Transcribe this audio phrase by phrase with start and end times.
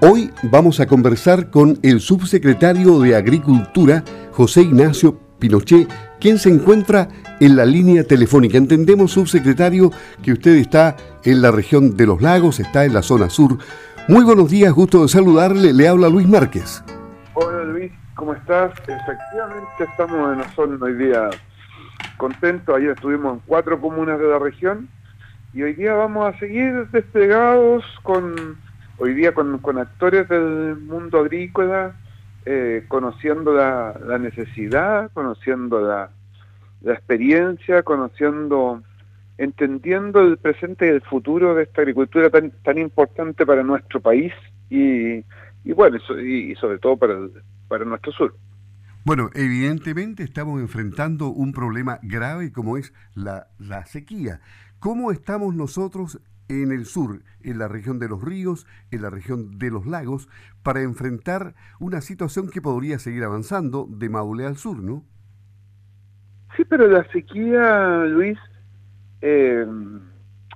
[0.00, 5.88] Hoy vamos a conversar con el subsecretario de Agricultura, José Ignacio Pinochet,
[6.20, 7.08] quien se encuentra
[7.40, 8.58] en la línea telefónica.
[8.58, 9.90] Entendemos, subsecretario,
[10.22, 13.58] que usted está en la región de los lagos, está en la zona sur.
[14.06, 15.72] Muy buenos días, gusto de saludarle.
[15.72, 16.84] Le habla Luis Márquez.
[17.34, 18.70] Hola Luis, ¿cómo estás?
[18.82, 21.28] Efectivamente estamos en la zona hoy día
[22.18, 22.76] contentos.
[22.76, 24.88] Ayer estuvimos en cuatro comunas de la región
[25.52, 28.56] y hoy día vamos a seguir desplegados con
[28.98, 31.96] hoy día con, actores del mundo agrícola,
[32.44, 36.10] eh, conociendo la, necesidad, conociendo la,
[36.84, 38.82] experiencia, conociendo,
[39.36, 44.32] entendiendo el presente y el futuro de esta agricultura tan, tan importante para nuestro país
[44.70, 45.24] y,
[45.72, 47.18] bueno, y, sobre todo para,
[47.68, 48.34] para nuestro sur.
[49.04, 54.40] Bueno, evidentemente estamos enfrentando un problema grave como es la, la sequía.
[54.80, 59.58] ¿Cómo estamos nosotros en el sur, en la región de los ríos, en la región
[59.58, 60.28] de los lagos,
[60.62, 65.04] para enfrentar una situación que podría seguir avanzando de Maule al sur, ¿no?
[66.56, 68.38] Sí, pero la sequía, Luis,
[69.20, 69.66] eh,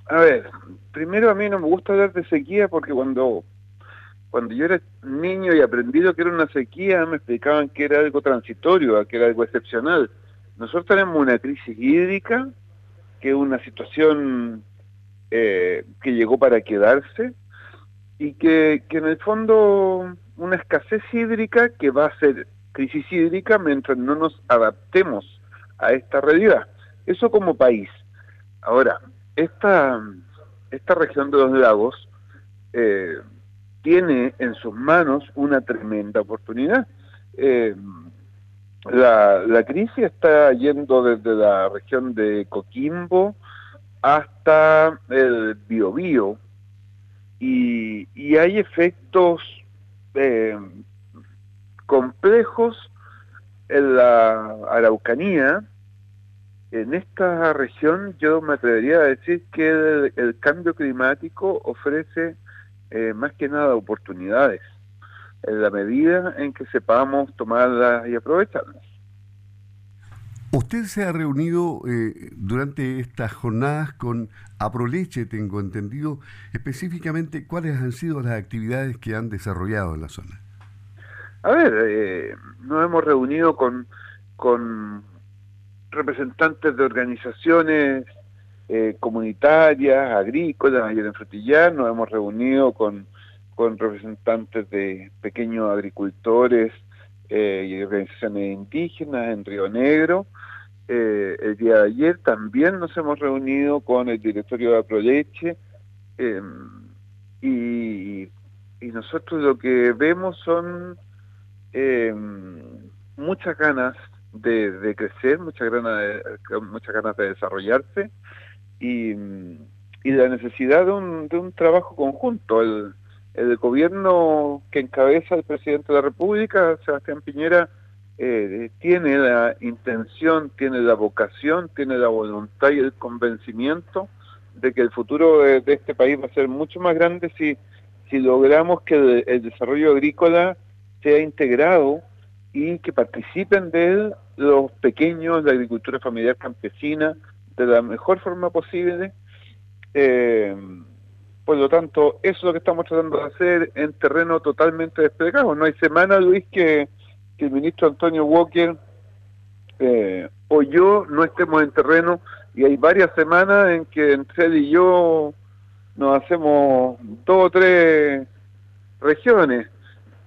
[0.09, 0.49] a ver,
[0.91, 3.43] primero a mí no me gusta hablar de sequía porque cuando,
[4.29, 7.99] cuando yo era niño y aprendí lo que era una sequía, me explicaban que era
[7.99, 10.09] algo transitorio, que era algo excepcional.
[10.57, 12.49] Nosotros tenemos una crisis hídrica,
[13.21, 14.63] que es una situación
[15.31, 17.33] eh, que llegó para quedarse
[18.17, 23.97] y que, en el fondo una escasez hídrica que va a ser crisis hídrica mientras
[23.97, 25.41] no nos adaptemos
[25.77, 26.67] a esta realidad.
[27.05, 27.89] Eso como país.
[28.61, 28.99] Ahora,
[29.35, 30.01] esta,
[30.71, 32.07] esta región de los lagos
[32.71, 33.17] eh,
[33.81, 36.87] tiene en sus manos una tremenda oportunidad.
[37.37, 37.75] Eh,
[38.91, 43.35] la, la crisis está yendo desde la región de Coquimbo,
[44.03, 46.37] hasta el biobío
[47.39, 49.41] y, hay efectos
[50.13, 50.57] eh,
[51.85, 52.75] complejos
[53.69, 55.63] en la Araucanía.
[56.71, 62.35] En esta región yo me atrevería a decir que el, cambio climático ofrece
[62.91, 64.61] eh, más que nada oportunidades
[65.43, 68.82] en la medida en que sepamos tomarlas y aprovecharlas.
[70.55, 76.19] Usted se ha reunido eh, durante estas jornadas con Aproleche, tengo entendido,
[76.53, 80.41] específicamente cuáles han sido las actividades que han desarrollado en la zona.
[81.41, 83.87] A ver, eh, nos hemos reunido con,
[84.35, 85.01] con
[85.89, 88.05] representantes de organizaciones
[88.69, 93.07] eh, comunitarias, agrícolas, ayer en Frutillar, nos hemos reunido con,
[93.55, 96.71] con representantes de pequeños agricultores
[97.35, 100.27] y organizaciones indígenas en Río Negro,
[100.87, 105.57] eh, el día de ayer también nos hemos reunido con el directorio de Aproleche
[106.17, 106.69] em,
[107.41, 108.29] y,
[108.81, 110.97] nosotros lo que vemos son
[111.71, 112.61] em,
[113.15, 113.95] muchas ganas
[114.33, 118.11] de, crecer, muchas ganas de, muchas ganas de desarrollarse
[118.79, 119.15] y,
[120.03, 122.61] la necesidad de un, de un trabajo conjunto.
[122.61, 122.93] El,
[123.33, 127.69] el gobierno que encabeza el presidente de la República, Sebastián Piñera,
[128.17, 134.07] eh, tiene la intención, tiene la vocación, tiene la voluntad y el convencimiento
[134.53, 137.57] de que el futuro de, este país va a ser mucho más grande si,
[138.11, 140.55] logramos que el, desarrollo agrícola
[141.01, 142.01] sea integrado
[142.53, 147.15] y que participen de él los pequeños, la agricultura familiar campesina,
[147.57, 149.13] de la mejor forma posible.
[149.95, 150.55] Eh,
[151.45, 155.53] por lo tanto, eso es lo que estamos tratando de hacer en terreno totalmente desplegado.
[155.55, 156.87] No hay semana, Luis, que,
[157.37, 158.77] el ministro Antonio Walker
[159.79, 162.21] eh, o yo no estemos en terreno
[162.55, 165.33] y hay varias semanas en que entre él y yo
[165.97, 168.25] nos hacemos dos o tres
[169.01, 169.67] regiones.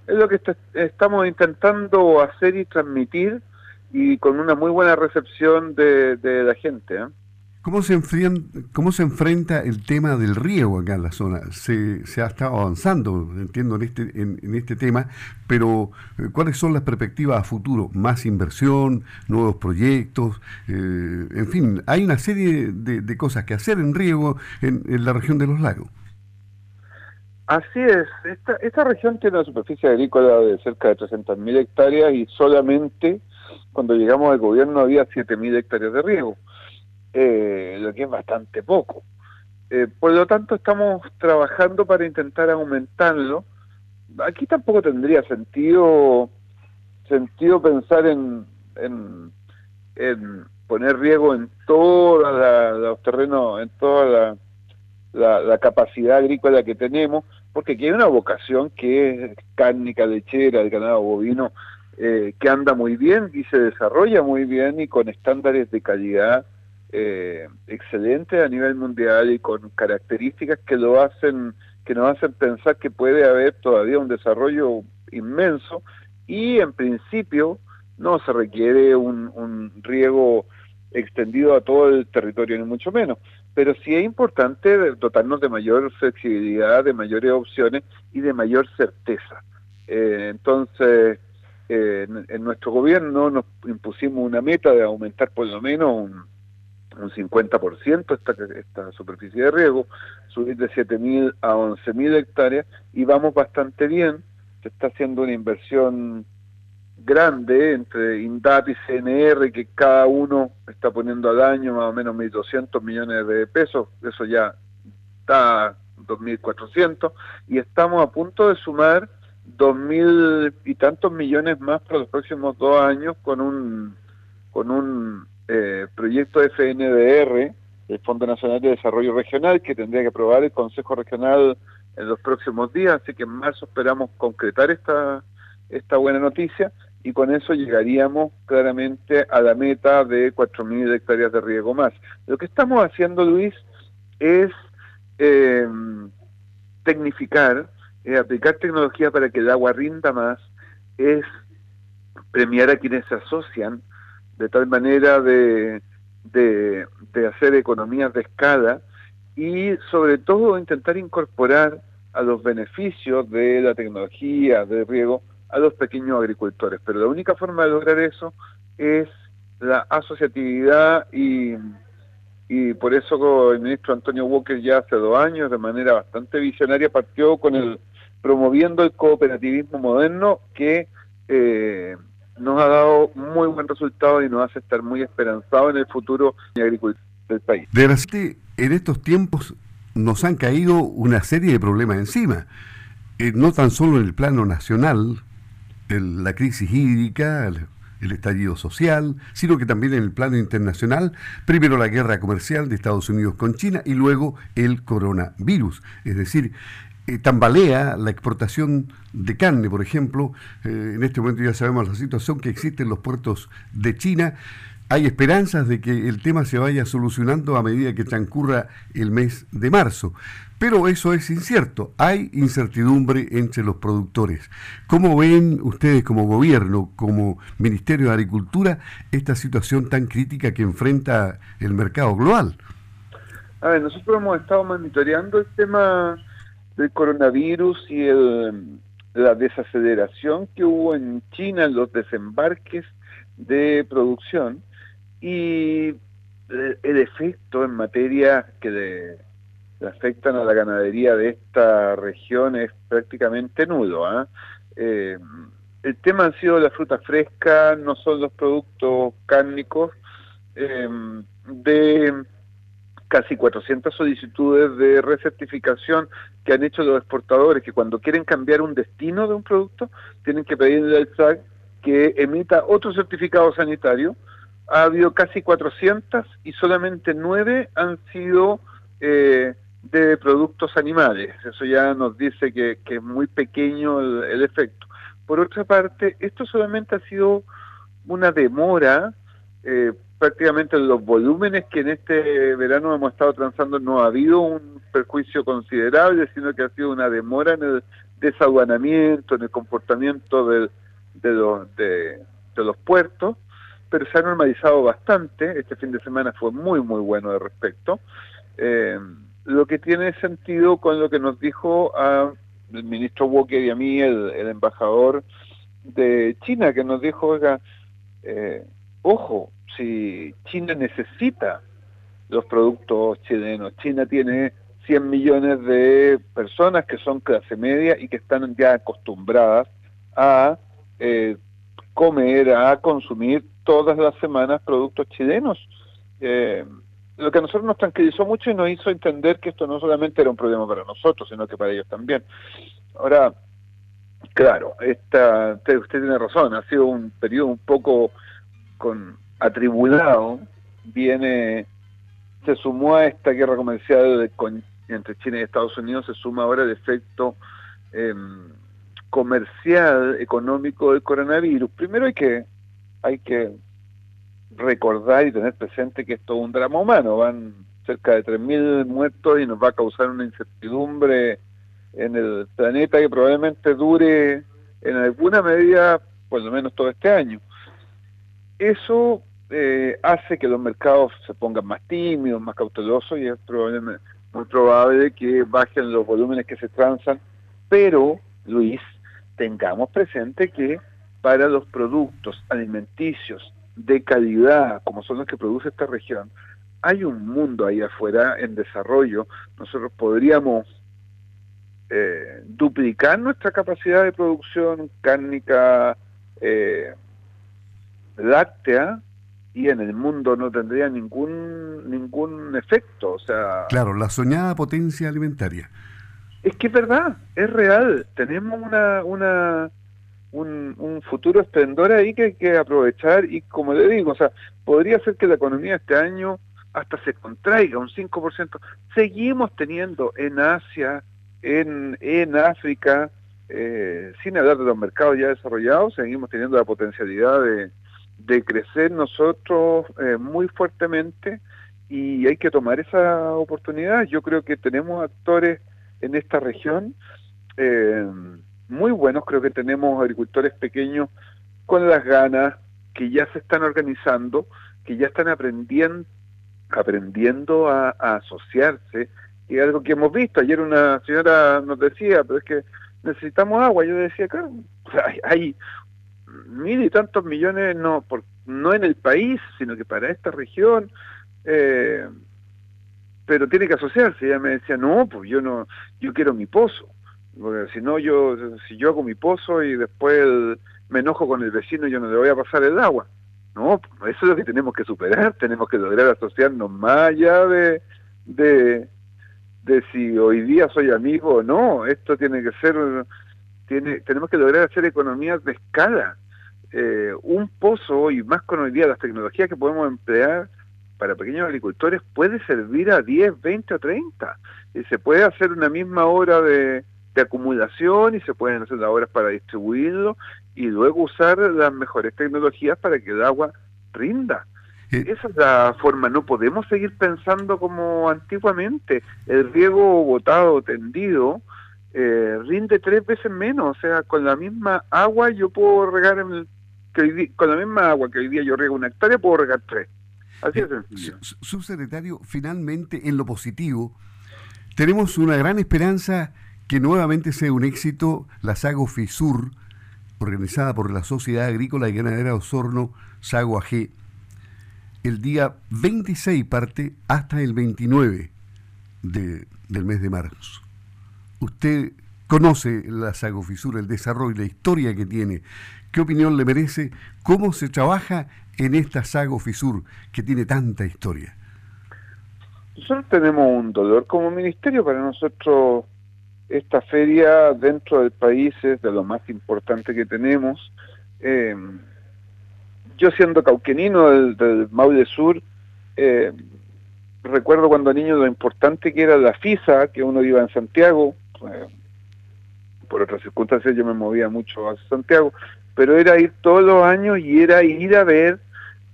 [0.06, 0.38] Es lo que
[0.75, 3.41] estamos intentando hacer y transmitir
[3.93, 6.97] y con una muy buena recepción de, de la gente.
[6.97, 7.06] ¿eh?
[7.66, 8.00] ¿Cómo se,
[8.72, 11.41] ¿Cómo se enfrenta el tema del riego acá en la zona?
[11.50, 15.09] Se, se ha estado avanzando, entiendo, en este, en, este tema,
[15.48, 17.91] pero eh, ¿cuáles son las perspectivas a futuro?
[17.92, 19.03] ¿Más inversión?
[19.27, 20.41] ¿Nuevos proyectos?
[20.68, 25.36] Eh, en fin, hay una serie de, cosas que hacer en riego en, la región
[25.36, 25.89] de los lagos.
[27.48, 32.27] Así es, esta, esta región tiene una superficie agrícola de cerca de 300.000 hectáreas y
[32.27, 33.21] solamente
[33.72, 36.36] cuando llegamos al gobierno había 7.000 hectáreas de riego
[37.12, 39.03] eh, lo que es bastante poco.
[39.70, 43.44] Eh, por lo tanto, estamos trabajando para intentar aumentarlo.
[44.18, 46.30] Aquí tampoco tendría sentido
[47.08, 49.32] sentido pensar en, en,
[50.66, 52.22] poner riego en todos
[52.78, 54.36] los terrenos, en toda
[55.12, 60.70] la, capacidad agrícola que tenemos, porque aquí hay una vocación que es cárnica, lechera, el
[60.70, 61.53] ganado bovino,
[61.97, 66.44] eh, que anda muy bien y se desarrolla muy bien y con estándares de calidad
[66.92, 71.54] eh, excelentes a nivel mundial y con características que lo hacen
[71.84, 75.83] que nos hacen pensar que puede haber todavía un desarrollo inmenso
[76.27, 77.59] y en principio
[77.97, 80.47] no se requiere un, un riego
[80.91, 83.18] extendido a todo el territorio, ni mucho menos.
[83.54, 89.42] Pero sí es importante dotarnos de mayor flexibilidad, de mayores opciones y de mayor certeza.
[89.86, 91.18] Eh, entonces,
[91.68, 96.24] eh, en, nuestro gobierno nos impusimos una meta de aumentar por lo menos un,
[96.97, 99.87] un 50% esta, esta superficie de riego,
[100.28, 104.22] subir de 7.000 a 11.000 hectáreas y vamos bastante bien.
[104.63, 106.25] Se está haciendo una inversión
[106.98, 112.16] grande entre INDAP y CNR, que cada uno está poniendo al año más o menos
[112.16, 114.54] 1.200 millones de pesos, eso ya
[115.21, 117.13] está 2.400,
[117.49, 119.09] y estamos a punto de sumar
[119.57, 123.95] 2.000 y tantos millones más para los próximos dos años con un,
[124.51, 127.54] con un eh, proyecto FNDR,
[127.89, 131.57] el Fondo Nacional de Desarrollo Regional, que tendría que aprobar el Consejo Regional
[131.97, 135.22] en los próximos días, así que en marzo esperamos concretar esta,
[135.71, 136.72] esta buena noticia
[137.03, 141.92] y con eso llegaríamos claramente a la meta de 4.000 hectáreas de riego más.
[142.27, 143.54] Lo que estamos haciendo, Luis,
[144.19, 144.51] es
[145.19, 145.69] eh,
[146.83, 147.71] tecnificar,
[148.19, 150.41] aplicar tecnología para que el agua rinda más,
[150.99, 151.25] es
[152.33, 153.83] premiar a quienes se asocian
[154.38, 155.83] de tal manera de,
[156.24, 156.86] de,
[157.27, 158.80] hacer economías de escala
[159.34, 165.74] y sobre todo intentar incorporar a los beneficios de la tecnología de riego a los
[165.74, 166.80] pequeños agricultores.
[166.84, 168.34] Pero la única forma de lograr eso
[168.78, 169.09] es
[169.60, 171.54] la asociatividad y,
[172.48, 176.89] y por eso el ministro Antonio Walker ya hace dos años, de manera bastante visionaria,
[176.89, 177.78] partió con el
[178.27, 180.89] promoviendo el cooperativismo moderno que
[181.28, 181.97] eh,
[182.38, 186.34] nos ha dado muy buen resultado y nos hace estar muy esperanzados en el futuro
[186.54, 187.68] de agricultura del país.
[187.72, 189.54] De verdad, en estos tiempos
[189.94, 192.47] nos han caído una serie de problemas encima,
[193.18, 195.22] eh, no tan solo en el plano nacional,
[195.88, 197.68] la crisis hídrica, el,
[198.12, 201.12] estallido social, sino que también en el plano internacional,
[201.44, 205.82] primero la guerra comercial de Estados Unidos con China y luego el coronavirus.
[206.04, 206.53] Es decir,
[207.22, 210.32] tambalea la exportación de carne, por ejemplo.
[210.64, 214.34] Eh, en este momento ya sabemos la situación que existe en los puertos de China.
[214.88, 219.47] Hay esperanzas de que el tema se vaya solucionando a medida que transcurra el mes
[219.50, 220.14] de marzo.
[220.58, 221.92] Pero eso es incierto.
[221.98, 224.48] Hay incertidumbre entre los productores.
[224.86, 228.78] ¿Cómo ven ustedes como gobierno, como Ministerio de Agricultura,
[229.12, 232.56] esta situación tan crítica que enfrenta el mercado global?
[233.60, 236.16] A ver, nosotros hemos estado monitoreando el tema
[236.77, 238.78] del coronavirus y el,
[239.15, 242.84] la desaceleración que hubo en China en los desembarques
[243.37, 244.63] de producción
[245.21, 245.95] y
[246.49, 249.19] el, efecto en materia que de
[249.87, 254.07] afectan a la ganadería de esta región es prácticamente nulo.
[254.07, 254.27] ¿ah?
[254.75, 255.19] Eh,
[255.83, 259.93] el tema han sido la fruta fresca, no son los productos cárnicos.
[260.55, 260.88] Eh,
[263.08, 266.08] casi 400 solicitudes de recertificación
[266.44, 269.90] que han hecho los exportadores, que cuando quieren cambiar un destino de un producto,
[270.25, 271.40] tienen que pedirle al SAC
[271.82, 274.16] que emita otro certificado sanitario.
[274.68, 278.58] Ha habido casi 400 y solamente 9 han sido
[279.00, 281.34] eh, de productos animales.
[281.44, 284.86] Eso ya nos dice que, es muy pequeño el, efecto.
[285.26, 287.44] Por otra parte, esto solamente ha sido
[288.06, 289.14] una demora,
[289.62, 294.80] eh, prácticamente los volúmenes que en este verano hemos estado transando no ha habido un
[294.92, 297.85] perjuicio considerable, sino que ha sido una demora en el
[298.20, 300.70] desaguanamiento, en el comportamiento de,
[301.23, 302.25] los, de,
[302.56, 303.37] los puertos,
[303.90, 305.58] pero se ha normalizado bastante.
[305.58, 308.00] Este fin de semana fue muy, muy bueno de respecto.
[308.56, 308.99] Eh,
[309.44, 312.32] lo que tiene sentido con lo que nos dijo a
[312.73, 315.23] el ministro Walker y a mí, el, embajador
[315.85, 317.61] de China, que nos dijo, oiga,
[318.23, 318.64] eh,
[319.02, 321.61] ojo, si China necesita
[322.28, 324.52] los productos chilenos, China tiene
[324.87, 329.68] 100 millones de personas que son clase media y que están ya acostumbradas
[330.14, 330.59] a
[330.99, 331.37] eh,
[331.95, 335.59] comer, a consumir todas las semanas productos chilenos.
[336.21, 336.64] Eh,
[337.16, 340.21] lo que a nosotros nos tranquilizó mucho y nos hizo entender que esto no solamente
[340.21, 342.23] era un problema para nosotros, sino que para ellos también.
[342.95, 343.33] Ahora,
[344.35, 348.11] claro, esta, usted, tiene razón, ha sido un periodo un poco
[348.78, 350.40] con atribulado,
[350.85, 351.66] viene,
[352.45, 356.62] se sumó a esta guerra comercial con entre China y Estados Unidos se suma ahora
[356.62, 357.37] el efecto
[357.93, 358.49] em,
[359.11, 361.71] comercial, económico del coronavirus.
[361.71, 362.45] Primero hay que,
[363.02, 363.52] hay que
[364.55, 369.40] recordar y tener presente que esto es un drama humano, van cerca de 3.000 muertos
[369.40, 371.38] y nos va a causar una incertidumbre
[371.93, 374.45] en el planeta que probablemente dure
[374.83, 377.40] en alguna medida por lo menos todo este año.
[378.59, 384.02] Eso eh, hace que los mercados se pongan más tímidos, más cautelosos y es probablemente,
[384.32, 387.20] muy probable que bajen los volúmenes que se transan,
[387.68, 388.80] pero, Luis,
[389.36, 390.78] tengamos presente que
[391.20, 396.30] para los productos alimenticios de calidad, como son los que produce esta región,
[396.82, 399.26] hay un mundo ahí afuera en desarrollo.
[399.58, 400.66] Nosotros podríamos
[401.90, 405.96] eh, duplicar nuestra capacidad de producción cárnica
[406.40, 406.94] eh,
[408.16, 409.00] láctea
[409.56, 413.64] y en el mundo no tendría ningún ningún efecto, o sea...
[413.70, 415.70] Claro, la soñada potencia alimentaria.
[416.42, 418.06] Es que es verdad, es real.
[418.14, 419.70] Tenemos una, una
[420.32, 424.30] un, un futuro esplendor ahí que hay que aprovechar y como le digo, o sea,
[424.66, 426.38] podría ser que la economía este año
[426.75, 428.60] hasta se contraiga un 5%.
[428.94, 431.02] Seguimos teniendo en Asia,
[431.40, 433.10] en, en África,
[433.48, 437.70] eh, sin hablar de los mercados ya desarrollados, seguimos teniendo la potencialidad de,
[438.18, 441.40] de crecer nosotros eh, muy fuertemente
[441.88, 444.04] y hay que tomar esa oportunidad.
[444.04, 445.61] Yo creo que tenemos actores
[446.00, 446.94] en esta región
[447.56, 448.06] eh,
[448.68, 451.08] muy buenos, creo que tenemos agricultores pequeños
[451.64, 452.54] con las ganas,
[452.94, 454.46] que ya se están organizando,
[454.85, 456.06] que ya están aprendiendo
[456.70, 459.08] aprendiendo a, asociarse,
[459.49, 460.40] y algo que hemos visto.
[460.40, 462.62] Ayer una señora nos decía, pero es que
[463.04, 463.85] necesitamos agua.
[463.85, 464.50] Yo decía, claro,
[465.23, 465.54] hay
[466.48, 470.90] mil y tantos millones no por, no en el país, sino que para esta región,
[471.44, 472.06] eh,
[473.26, 474.26] pero tiene que asociarse.
[474.26, 475.66] Ella me decía, no, pues yo no,
[476.00, 476.88] yo quiero mi pozo,
[477.38, 478.36] porque si no yo,
[478.68, 480.24] si yo hago mi pozo y después
[480.88, 483.06] me enojo con el vecino, yo no le voy a pasar el agua.
[483.54, 487.46] No, pues, eso es lo que tenemos que superar, tenemos que lograr asociarnos más allá
[487.46, 487.82] de,
[488.26, 488.88] de,
[489.64, 492.76] de si hoy día soy amigo o no, esto tiene que ser,
[493.66, 496.18] tiene, tenemos que lograr hacer economías de escala
[496.73, 500.49] eh, un pozo, y más con hoy día las tecnologías que podemos emplear
[500.99, 504.38] para pequeños agricultores, puede servir a 10, 20 o 30.
[504.75, 506.85] Y se puede hacer una misma hora de,
[507.16, 510.18] acumulación y se pueden hacer las horas para distribuirlo
[510.54, 513.52] y luego usar las mejores tecnologías para que el agua
[513.94, 514.46] rinda.
[514.92, 519.02] Eh, Esa es la forma, no podemos seguir pensando como antiguamente.
[519.26, 521.40] El riego botado, tendido,
[521.94, 526.30] eh, rinde tres veces menos, o sea, con la misma agua yo puedo regar en
[526.30, 526.49] el
[527.36, 529.88] con la misma agua que hoy día yo riego una hectárea, puedo regar tres.
[530.42, 531.18] Así es sencillo.
[531.20, 533.96] Subsecretario, finalmente, en lo positivo,
[534.74, 536.32] tenemos una gran esperanza
[536.68, 539.52] que nuevamente sea un éxito la Sago FISUR,
[540.18, 543.90] organizada por la Sociedad Agrícola y Ganadera Osorno, Sago AG.
[545.02, 548.30] El día 26 parte hasta el 29
[549.02, 550.62] de, del mes de marzo.
[551.38, 551.92] Usted
[552.26, 555.42] conoce la Sago FISUR, el desarrollo, la historia que tiene,
[555.96, 556.90] ¿Qué opinión le merece?
[557.22, 558.26] ¿Cómo se trabaja
[558.58, 561.34] en esta Sago Fisur que tiene tanta historia?
[562.76, 565.86] Nosotros tenemos un dolor como ministerio para nosotros.
[566.50, 570.70] Esta feria dentro del país es de lo más importante que tenemos.
[571.20, 571.56] Eh,
[572.98, 575.42] yo siendo cauquenino del, Maule Sur,
[575.96, 576.30] eh,
[577.22, 581.14] recuerdo cuando niño lo importante que era la FISA, que uno iba en Santiago,
[581.50, 581.66] eh,
[582.86, 585.32] por otras circunstancias yo me movía mucho a Santiago,
[585.76, 588.40] pero era ir todos los años y era ir a ver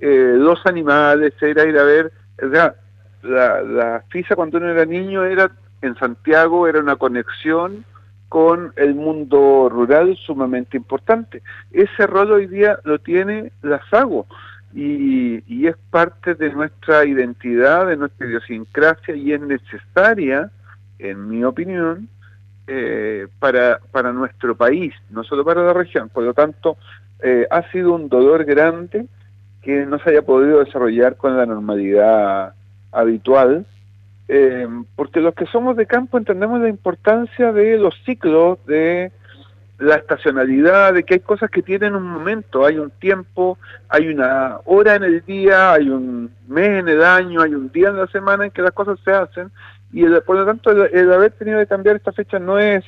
[0.00, 2.12] eh, los animales, era ir a ver,
[2.42, 2.74] o sea,
[3.22, 7.84] la, la FISA cuando uno era niño era en Santiago, era una conexión
[8.28, 11.42] con el mundo rural sumamente importante.
[11.70, 14.26] Ese rol hoy día lo tiene la SAGO
[14.74, 20.50] y, y es parte de nuestra identidad, de nuestra idiosincrasia y es necesaria,
[20.98, 22.08] en mi opinión,
[22.66, 26.08] eh, para, para nuestro país, no solo para la región.
[26.08, 26.76] Por lo tanto,
[27.22, 29.06] eh, ha sido un dolor grande
[29.62, 32.54] que no se haya podido desarrollar con la normalidad
[32.90, 33.64] habitual,
[34.28, 34.66] eh,
[34.96, 39.12] porque los que somos de campo entendemos la importancia de los ciclos, de
[39.78, 44.58] la estacionalidad, de que hay cosas que tienen un momento, hay un tiempo, hay una
[44.64, 48.06] hora en el día, hay un mes en el año, hay un día en la
[48.06, 49.50] semana en que las cosas se hacen
[49.92, 52.84] y por lo tanto el, haber tenido que cambiar esta fecha no es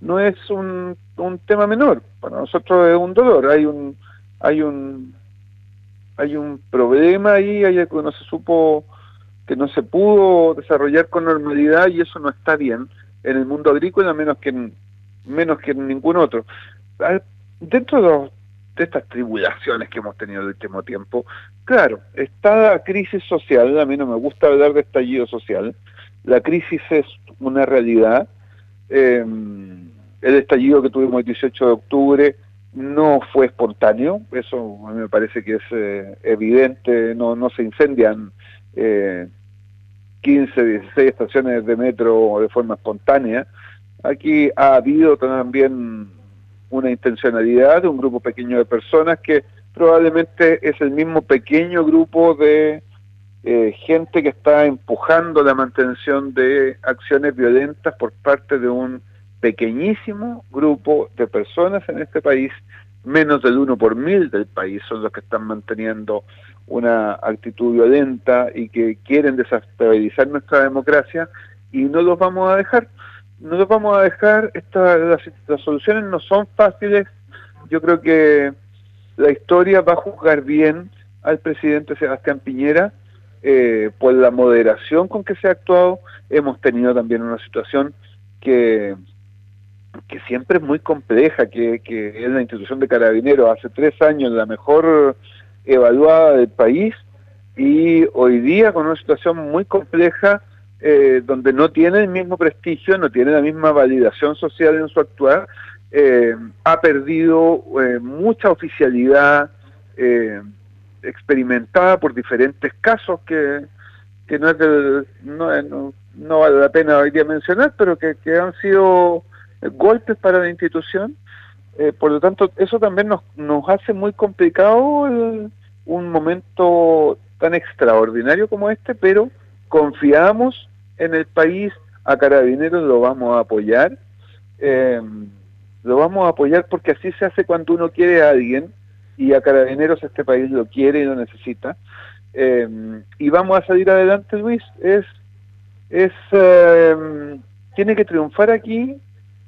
[0.00, 2.02] no es un, un tema menor.
[2.20, 3.50] Para nosotros es un dolor.
[3.50, 3.96] Hay un
[4.40, 5.14] hay un
[6.16, 8.84] hay un problema ahí hay algo que no se supo
[9.46, 12.88] que no se pudo desarrollar con normalidad y eso no está bien
[13.22, 14.74] en el mundo agrícola menos que en,
[15.24, 16.44] menos que en ningún otro.
[17.60, 18.30] Dentro
[18.76, 21.26] de, estas tribulaciones que hemos tenido el último tiempo,
[21.64, 25.74] claro, está la crisis social, a mí no me gusta hablar de estallido social,
[26.24, 27.06] la crisis es
[27.38, 28.28] una realidad,
[28.88, 29.24] eh,
[30.22, 32.36] el estallido que tuvimos el 18 de octubre
[32.72, 37.62] no fue espontáneo, eso a mí me parece que es eh, evidente, no, no se
[37.62, 38.32] incendian
[38.74, 39.28] eh,
[40.20, 43.46] 15, 16 estaciones de metro de forma espontánea.
[44.02, 46.10] Aquí ha habido también
[46.68, 52.34] una intencionalidad de un grupo pequeño de personas que probablemente es el mismo pequeño grupo
[52.34, 52.82] de
[53.42, 59.02] eh, gente que está empujando la mantención de acciones violentas por parte de un
[59.40, 62.52] pequeñísimo grupo de personas en este país,
[63.02, 66.24] menos del 1 por mil del país son los que están manteniendo
[66.66, 71.28] una actitud violenta y que quieren desestabilizar nuestra democracia
[71.72, 72.88] y no los vamos a dejar.
[73.38, 77.06] No los vamos a dejar, Esta, las soluciones no son fáciles,
[77.70, 78.52] yo creo que
[79.16, 80.90] la historia va a juzgar bien
[81.22, 82.92] al presidente Sebastián Piñera
[83.42, 86.00] eh, por la moderación con que se ha actuado.
[86.28, 87.94] Hemos tenido también una situación
[88.40, 88.96] que,
[90.08, 93.50] que siempre es muy compleja, que, que es la institución de carabineros.
[93.50, 95.16] Hace tres años la mejor
[95.64, 96.94] evaluada del país
[97.56, 100.42] y hoy día con una situación muy compleja
[100.80, 104.98] eh, donde no tiene el mismo prestigio, no tiene la misma validación social en su
[104.98, 105.46] actuar,
[105.90, 109.50] eh, ha perdido eh, mucha oficialidad
[111.02, 113.66] experimentada por diferentes casos que,
[114.26, 114.58] que no, es
[115.22, 119.24] no, no, vale la pena hoy día mencionar, pero que, que han sido
[119.60, 121.16] golpes para la institución.
[121.98, 125.50] por lo tanto, eso también nos, nos hace muy complicado el,
[125.86, 129.30] un momento tan extraordinario como este, pero
[129.68, 131.72] confiamos en el país,
[132.04, 133.98] a Carabineros lo vamos a apoyar,
[134.58, 135.00] eh,
[135.82, 138.72] lo vamos a apoyar porque así se hace cuando uno quiere a alguien
[139.20, 141.76] y a Carabineros este país lo quiere y lo necesita.
[142.32, 145.04] Eh, y vamos a salir adelante, Luis, es,
[145.90, 147.38] es eh,
[147.76, 148.96] tiene que triunfar aquí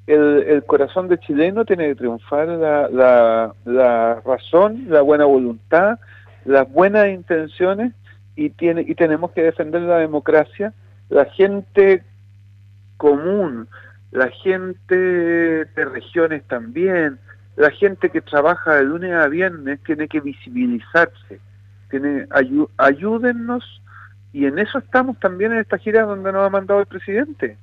[0.07, 5.99] el, el, corazón de chileno, tiene que triunfar la, la, la razón, la buena voluntad,
[6.45, 7.95] las buenas intenciones
[8.37, 10.75] y, tiene, y tenemos que defender la democracia.
[11.09, 12.05] La gente
[12.99, 13.69] común,
[14.11, 17.19] la gente de regiones también,
[17.57, 21.41] la gente que trabaja de lunes a viernes tiene que visibilizarse,
[21.91, 22.27] tiene
[22.79, 23.83] ayúdennos
[24.33, 27.59] y en eso estamos también en esta gira donde nos ha mandado el presidente,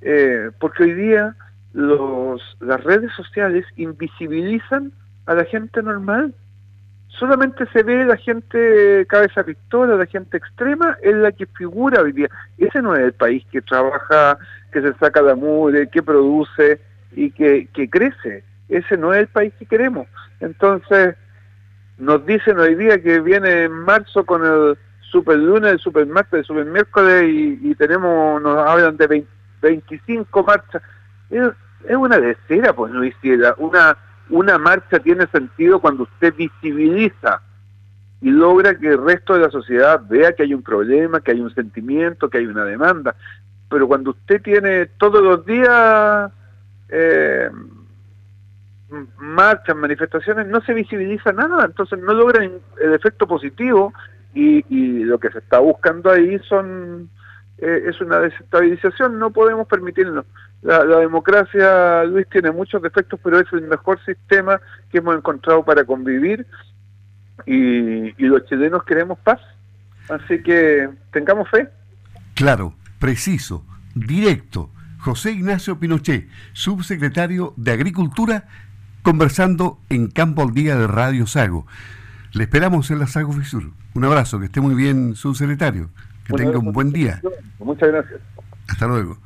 [0.00, 1.36] eh, porque hoy día
[1.72, 4.92] los, las redes sociales invisibilizan
[5.26, 6.34] a la gente normal
[7.18, 12.12] solamente se ve la gente cabeza pistola, la gente extrema, es la que figura hoy
[12.12, 12.28] día.
[12.58, 14.38] Ese no es el país que trabaja,
[14.72, 16.80] que se saca la mure, que produce
[17.12, 18.44] y que, que crece.
[18.72, 20.06] Ese no es el país que queremos.
[20.40, 21.14] Entonces,
[21.98, 26.40] nos dicen hoy día que viene en marzo con el super lunes, el super martes,
[26.40, 29.26] el super miércoles y, tenemos, nos hablan de
[29.60, 30.82] 25 marchas.
[31.30, 31.52] Es,
[31.96, 33.96] una decera, pues no hiciera, una
[34.30, 37.42] una marcha tiene sentido cuando usted visibiliza
[38.22, 41.40] y logra que el resto de la sociedad vea que hay un problema, que hay
[41.40, 43.14] un sentimiento, que hay una demanda.
[43.68, 46.32] Pero cuando usted tiene todos los días
[46.88, 47.50] eh,
[49.18, 53.92] marchas, manifestaciones, no se visibiliza nada, entonces no logra el efecto positivo
[54.34, 57.10] y, y lo que se está buscando ahí son
[57.62, 60.26] eh, es una desestabilización, no podemos permitirlo.
[60.62, 65.84] La, democracia, Luis, tiene muchos defectos, pero es el mejor sistema que hemos encontrado para
[65.84, 66.44] convivir
[67.46, 69.40] y, los chilenos queremos paz.
[70.08, 71.68] Así que tengamos fe.
[72.34, 74.70] Claro, preciso, directo.
[74.98, 78.48] José Ignacio Pinochet, subsecretario de Agricultura,
[79.02, 81.66] conversando en Campo al Día de Radio Sago.
[82.32, 83.70] Le esperamos en la Sago Fisur.
[83.94, 85.90] Un abrazo, que esté muy bien, subsecretario.
[86.26, 87.20] Que tenga un buen día.
[87.58, 88.20] Muchas gracias.
[88.68, 89.18] Hasta luego.